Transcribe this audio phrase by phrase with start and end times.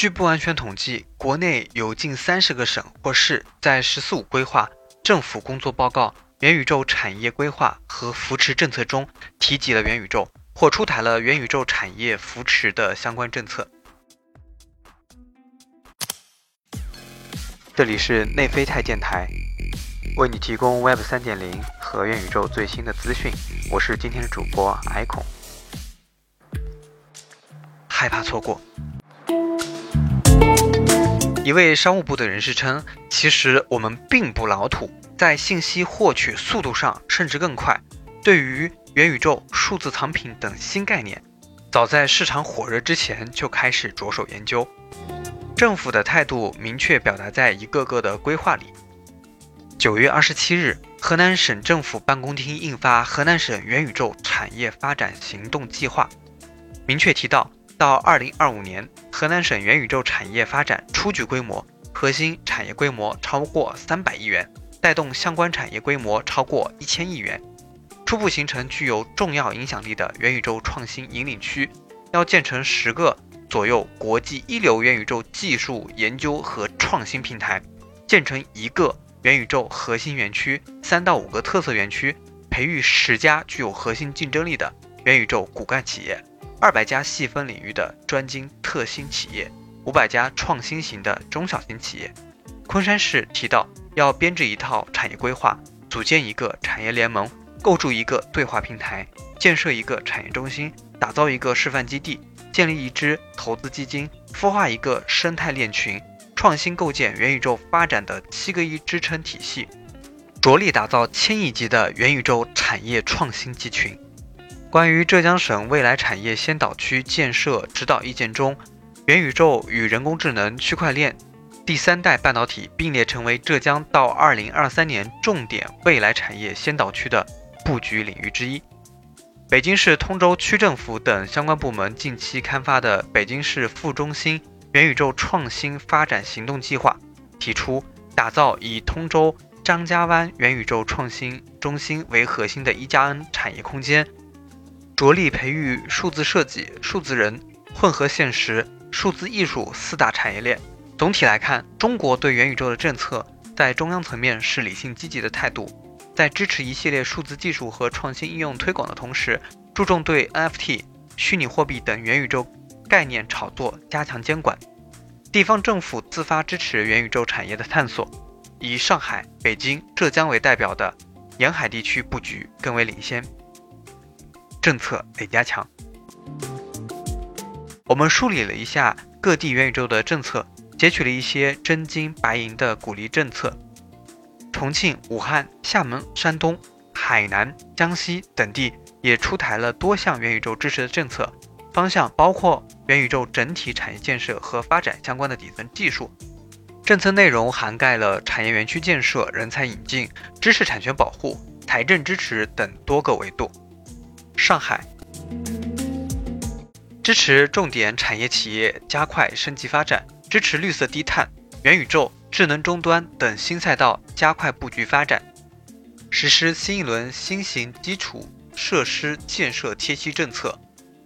[0.00, 4.66] 据不完全统计，国内有近三十个省或市在“十四五”规划、
[5.04, 9.06] 政府工作报告、元宇宙产业规划和扶持政策中
[9.38, 13.68] 提及了元宇宙，或出台了元宇宙产业扶持的相关政策。
[17.74, 19.28] 这里是内啡肽电台，
[20.16, 23.30] 为你提供 Web 三点零和元宇宙最新的资讯。
[23.70, 25.24] 我是今天的主播 icon，
[27.86, 28.58] 害怕错过。
[31.42, 37.80] 一位商务部的人士称：“其实我们并不老土，在信息获取速度上甚至更快。
[38.22, 41.22] 对于元宇宙、数字藏品等新概念，
[41.72, 44.68] 早在市场火热之前就开始着手研究。
[45.56, 48.66] 政府的态度明确表达在一个个的规划里。”
[49.78, 56.06] 九月二十七日，河南省政府办公厅印发《河南省元宇宙产业发展行动计划》，
[56.86, 57.50] 明确提到。
[57.80, 64.46] 到二零二五年，河南省元宇宙产业发展初具规模，核心产业规模超过三百亿元，
[64.82, 67.40] 带动相关产业规模超过一千亿元，
[68.04, 71.70] 初步形成具有重要影响力的元宇宙创新引领区。
[72.12, 73.16] 要建成十个
[73.48, 77.62] 左右国际一流元宇宙技术研究和创新平台，
[78.06, 82.14] 建成一个元宇宙核心园区，三到五个特色园区，
[82.50, 84.70] 培育十家具有核心竞争力的
[85.06, 86.22] 元宇宙骨干企业。
[86.62, 89.50] 二百家细分领域的专精特新企业，
[89.86, 92.12] 五百家创新型的中小型企业。
[92.66, 97.26] 昆山市提到，要编制一套产业规划，组建一个产业联盟，
[97.62, 102.20] 构筑一个对话平台，建设一个产业中心，打造一个示范基地，
[102.52, 105.98] 建立一支投资基金，孵化一个生态链群，
[106.36, 109.66] 创新构建元宇宙发展的七个一支撑体系，
[110.42, 113.98] 着力打造千亿级的元宇宙产业创新集群。
[114.70, 118.56] 关于浙江省未来产业先导区建设指导意见中，
[119.06, 121.16] 元宇宙与人工智能、区块链、
[121.66, 127.26] 第三代半导体并列成为浙江到二零二三年重点未来产业先导区的
[127.64, 128.62] 布局领域之一。
[129.48, 134.40] 北京市通州区政府等相关部门近期刊发的《北京市副中心
[134.72, 136.96] 元宇宙创新发展行动计划》
[137.40, 137.82] 提出，
[138.14, 144.06] 打造以通州张家湾元宇宙创新中心为核心的一加 N 产业空间。
[145.00, 147.40] 着力培育数字设计、数字人、
[147.74, 150.60] 混合现实、数字艺术四大产业链。
[150.98, 155.66] 总体来看，中国对元宇宙的政策在中央层面是理性积极的态度，
[156.14, 159.40] 在支持一系列数字技术和创新应用推广的同时，
[159.72, 160.82] 注重对 NFT、
[161.16, 162.46] 虚拟货币等元宇宙
[162.86, 164.58] 概念炒作加强监管。
[165.32, 168.06] 地方政府自发支持元宇宙产业的探索，
[168.58, 170.94] 以上海、北京、浙江为代表的
[171.38, 173.24] 沿海地区布局更为领先。
[174.60, 175.66] 政策得加强。
[177.86, 180.46] 我们梳理了一下各地元宇宙的政策，
[180.78, 183.56] 截取了一些真金白银的鼓励政策。
[184.52, 186.56] 重庆、武汉、厦门、山东、
[186.94, 188.72] 海南、江西等地
[189.02, 191.32] 也出台了多项元宇宙支持的政策，
[191.72, 196.10] 方向包括元宇宙整体产业建设和发展相关的底层技术。
[196.84, 200.08] 政策内容涵盖了产业园区建设、人才引进、
[200.40, 203.50] 知识产权保护、财政支持等多个维度。
[204.40, 204.82] 上海
[207.02, 211.28] 支持重点产业企业加快升级发展，支持绿色低碳、
[211.62, 215.22] 元宇宙、智能终端等新赛道加快布局发展，
[216.10, 220.58] 实施新一轮新型基础设施建设贴息政策，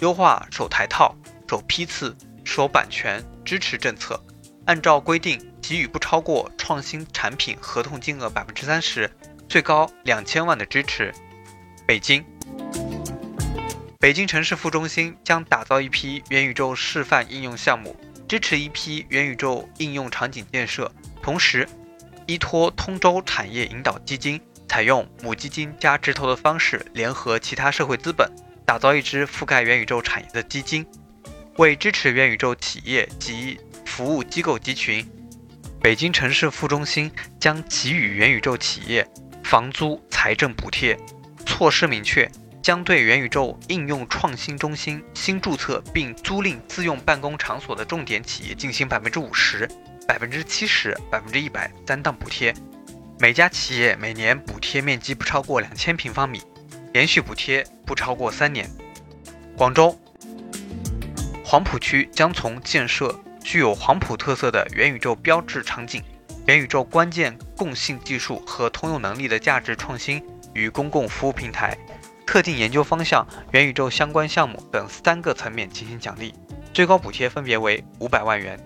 [0.00, 1.14] 优化首台套、
[1.48, 4.18] 首批次、首版权支持政策，
[4.64, 9.10] 按照规定给予不超过创新产品合同金额百分之三十，
[9.48, 11.12] 最高两千万的支持。
[11.86, 12.24] 北京。
[14.00, 17.96] 北京城市副中心将打造一批元宇宙示范应用项目，
[18.28, 20.92] 支持一批元宇宙应用场景建设。
[21.20, 21.68] 同时，
[22.24, 28.30] 依托通州产业引导基金，采用母基金加直投的方式，联合其他社会资本，
[28.64, 30.86] 打造一支覆盖元宇宙产业的基金。
[31.56, 35.04] 为支持元宇宙企业及服务机构集群，
[35.82, 39.04] 北京城市副中心将给予元宇宙企业
[39.42, 40.96] 房租财政补贴。
[41.44, 42.30] 措施明确。
[42.68, 49.66] 将对元宇宙应用创新中心新注册并租赁自用办公场所的重点企业进行百分之五十、
[50.06, 52.52] 百分之七十、百分之一百三档补贴，
[53.18, 56.42] 每家企业每年补贴面积不超过两千平方米，
[56.92, 58.70] 连续补贴不超过三年。
[59.56, 59.98] 广州
[61.42, 66.04] 黄埔区将从建设具有黄埔特色的元宇宙标志场景、
[66.46, 70.22] 元宇宙关键共性技术和通用能力的价值创新
[70.52, 71.74] 与公共服务平台。
[72.28, 76.34] 特定研究方向、元宇宙相关项目等三个层面进行奖励，
[76.74, 78.60] 最高补贴分别为五百万元、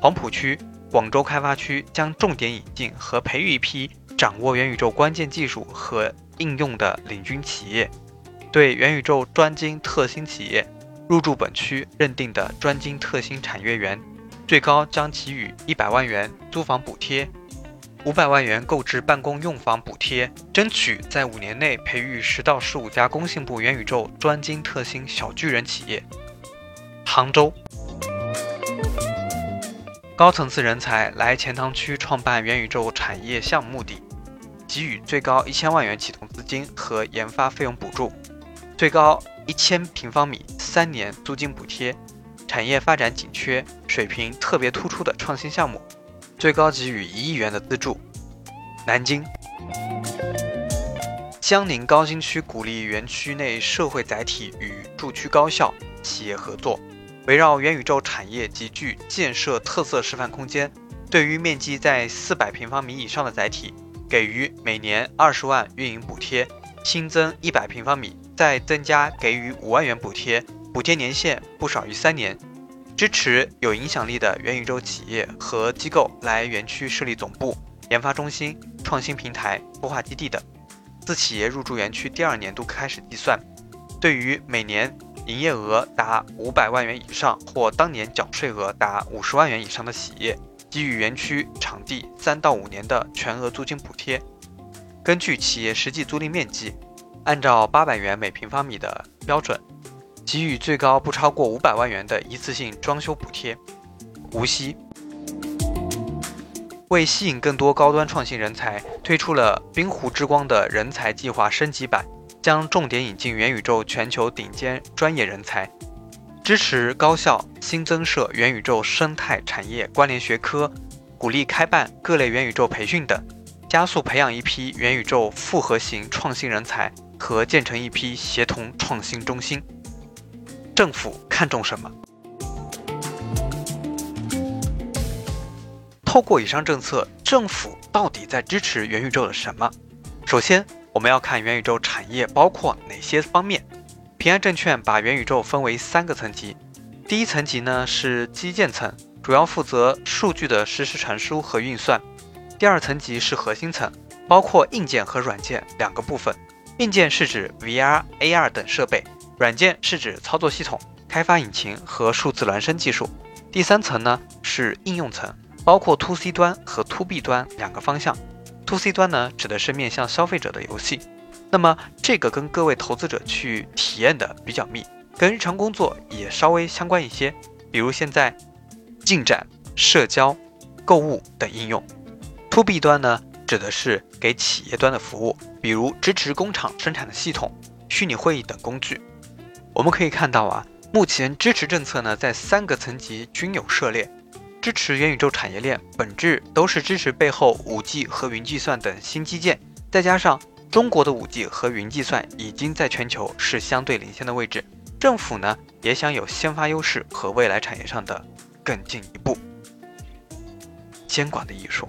[0.00, 0.56] 黄埔区、
[0.88, 7.90] 广州开发区将重点引进和培育一批掌握元宇宙关键技术和应用的领军企业，
[8.52, 10.64] 对元宇宙专精特新企业
[11.08, 14.00] 入驻本区认定的专精特新产业园，
[14.46, 17.28] 最高将给予一百万元租房补贴。
[18.06, 26.00] 五百万元购置办公用房补贴，争取在五年内培育十到十五家工信部元宇宙专精特新小巨人企业。
[27.04, 27.52] 杭州
[30.14, 34.00] 高层次人才来钱塘区创办元宇宙产业项目的，
[34.68, 38.12] 给予最高一千万元启动资金和研发费用补助，
[38.78, 41.92] 最高一千平方米三年租金补贴，
[42.46, 45.82] 产业发展紧缺、水平特别突出的创新项目。
[46.38, 47.98] 最高给予一亿元的资助。
[48.86, 49.24] 南京
[51.40, 55.72] 江宁高新区鼓励园区内社会载体与驻区高校、
[56.02, 56.78] 企业合作，
[57.26, 60.70] 围绕元宇宙产业集聚建设特色示范空间。
[61.08, 63.72] 对于面积在四百平方米以上的载体，
[64.10, 66.44] 给予每年二十万运营补贴；
[66.84, 70.44] 新增一百平方米，再增加给予五万元补贴，
[70.74, 72.36] 补贴年限不少于三年。
[72.96, 77.54] 支持有影响力的元宇宙企业和机构来园区设立总部、
[77.90, 80.40] 研发中心、创新平台、孵化基地等。
[81.04, 83.38] 自企业入驻园区第二年度开始计算，
[84.00, 84.96] 对于每年
[85.26, 90.34] 营业额达五百万元以上或当年缴税额达五十万元以上的企业，
[90.70, 94.20] 给予园区场地三到五年的全额租金补贴。
[95.04, 96.74] 根据企业实际租赁面积，
[97.26, 99.60] 按照八百元每平方米的标准。
[100.26, 103.56] 给予最高不超过五百万元的一次性装修补贴。
[104.32, 104.76] 无锡
[106.88, 112.04] 为吸引更多高端创新人才，推出了“滨湖之光”的人才计划升级版，
[112.42, 115.70] 将重点引进元宇宙全球顶尖专业人才，
[116.44, 120.70] 支持高校新增设元宇宙生态产业关联学科，
[121.16, 123.20] 鼓励开办各类元宇宙培训等，
[123.68, 129.62] 加速培养一批元宇宙复合型创新人才和建成一批协同创新中心。
[130.76, 131.90] 政府看重什么？
[136.04, 139.70] 透过以上政策，政府到底在支持元宇宙的什么？
[140.26, 143.66] 首先，我们要看元宇宙产业包括哪些方面。
[144.18, 146.54] 平安证券把元宇宙分为三个层级，
[147.08, 151.98] 第一层级呢是基建层，主要负责数据的实时传输和运算；
[152.58, 153.90] 第二层级是核心层，
[154.28, 156.36] 包括硬件和软件两个部分。
[156.76, 159.02] 硬件是指 VR、AR 等设备。
[159.38, 163.08] 软件是指操作系统、开发引擎和数字孪生技术。
[163.52, 165.34] 第三层呢是应用层，
[165.64, 168.16] 包括 To C 端和 To B 端两个方向。
[168.66, 171.00] To C 端呢指的是面向消费者的游戏，
[171.50, 174.84] 那么这个跟各位投资者去体验的比较密，
[175.16, 177.34] 跟日常工作也稍微相关一些，
[177.70, 178.36] 比如现在
[179.04, 179.46] 进展、
[179.76, 180.36] 社交、
[180.84, 181.82] 购物等应用。
[182.50, 187.54] To B 端呢指的是给企业端的服务，比如支持工厂生产的系统、
[187.88, 189.00] 虚拟会议等工具。
[189.76, 194.10] 我们可以看到啊，目前支持政策呢，在三个层级均有涉猎。
[194.62, 199.60] 支持元宇宙产业链，本质都是支持背后 5G 和云计算等新基建。
[199.92, 200.40] 再加上
[200.70, 204.64] 中国的 5G 和云计算已经在全球是相对领先的位置，
[204.98, 208.24] 政府呢也想有先发优势和未来产业上的
[208.64, 209.36] 更进一步。
[211.06, 211.86] 监管的艺术。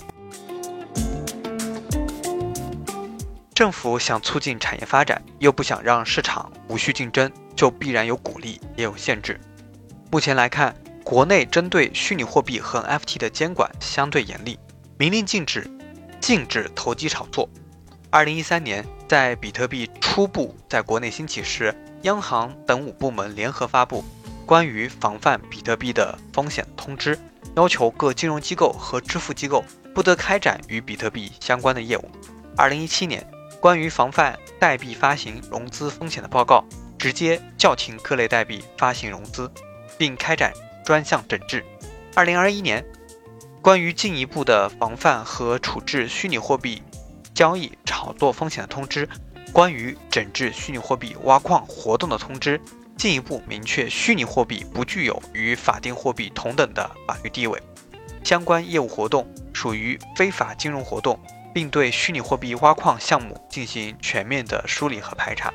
[3.57, 9.41] 政府想促进产业发展，又不想让市场无序竞争，就必然有鼓励，也有限制。
[10.11, 14.59] 目前来看，国内针对虚拟货币和 NFT 的监管相对严厉，
[14.99, 15.67] 明令禁止
[16.19, 17.49] 禁止投机炒作。
[18.11, 21.73] 二零一三年，在比特币初步在国内兴起时，
[22.03, 24.05] 央行等五部门联合发布
[24.45, 27.17] 关于防范比特币的风险通知，
[27.55, 32.07] 要求各金融机构和支付机构不得开展与比特币相关的业务。
[32.55, 33.27] 二零一七年。
[33.59, 36.63] 关于防范代币发行融资风险的报告，
[36.97, 39.51] 直接叫停各类代币发行融资，
[39.97, 40.53] 并开展
[40.85, 41.65] 专项整治。
[42.13, 42.85] 二零二一年，
[43.61, 46.81] 关于进一步的防范和处置虚拟货币
[47.33, 49.09] 交易炒作风险的通知，
[49.51, 52.61] 关于整治虚拟货币挖矿活动的通知，
[52.95, 57.61] 进一步明确虚拟货币不具有与法定货币同等的法律地位，
[58.23, 61.19] 相关业务活动属于非法金融活动。
[61.57, 65.51] 并对虚拟货币挖矿项目进行全面的梳理和排查。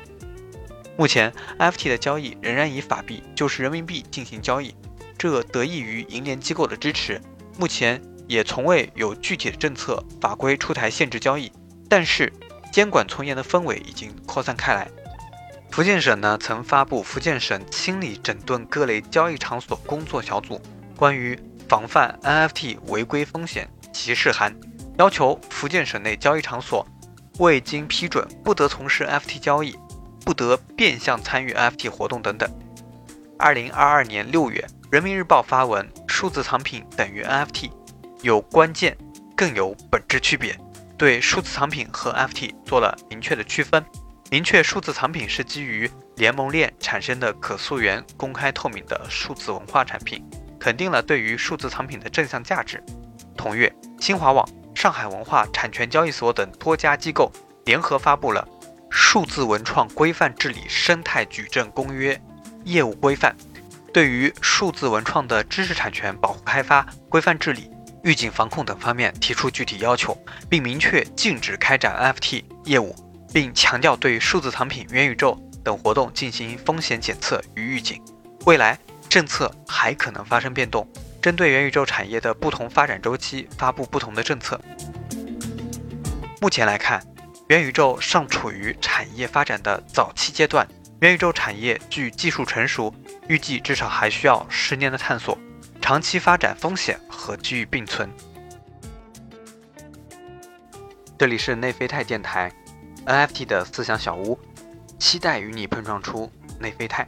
[0.97, 4.75] 目前，NFT 的交易仍然以法币，就是人民币进行交易，
[5.17, 7.21] 这得益于银联机构的支持。
[7.57, 11.49] 目前也从未有具体的政策法规出台限制交易，
[11.87, 12.33] 但是
[12.69, 14.91] 监管从严的氛围已经扩散开来。
[15.71, 20.61] 福建省呢曾发布《福建省清理整顿各类交易场所工作小组
[20.97, 21.33] 关于》。
[21.69, 24.53] 防范 NFT 违规风险提示函，
[24.97, 26.85] 要求福建省内交易场所
[27.39, 29.77] 未经批准不得从事 NFT 交易，
[30.23, 32.49] 不得变相参与 NFT 活动等等。
[33.39, 37.71] 二零二二年六月，《人民日报》发文：“数字藏品等于 NFT，
[38.21, 38.95] 有关键，
[39.35, 40.57] 更有本质区别。”
[40.95, 43.83] 对数字藏品和 NFT 做了明确的区分，
[44.29, 50.23] 明确数字藏品是基于联盟链产生的可溯源、公开透明的数字文化产品，
[50.59, 52.81] 肯定了对于数字藏品的正向价值。
[53.35, 57.31] 同月，新华网、上海文化产权交易所等多家机构
[57.65, 58.47] 联合发布了
[58.89, 62.15] 《数字文创规范治理生态矩阵公约》
[62.63, 63.35] 业务规范，
[63.93, 67.69] 对于数字文创的知识产权保护开发、规范治理。
[68.03, 70.17] 预警防控等方面提出具体要求，
[70.49, 72.93] 并明确禁止开展 NFT 业务，
[73.31, 78.03] 并强调对数字藏品、元宇宙等活动进行风险检测与预警。
[78.45, 78.77] 未来
[79.07, 80.85] 政策还可能发生变动，
[81.23, 84.59] 针对元宇宙产业的不同发展周期发布不同的政策。
[86.41, 87.01] 目前来看，
[87.47, 90.67] 元宇宙尚处于产业发展的早期阶段，
[90.99, 92.93] 元宇宙产业距技术成熟，
[93.29, 95.37] 预计至少还需要十年的探索。
[95.79, 98.09] 长期发展风险和机遇并存。
[101.17, 102.51] 这里是内啡肽电台
[103.05, 104.37] ，NFT 的思想小屋，
[104.99, 107.07] 期待与你碰撞出内啡肽。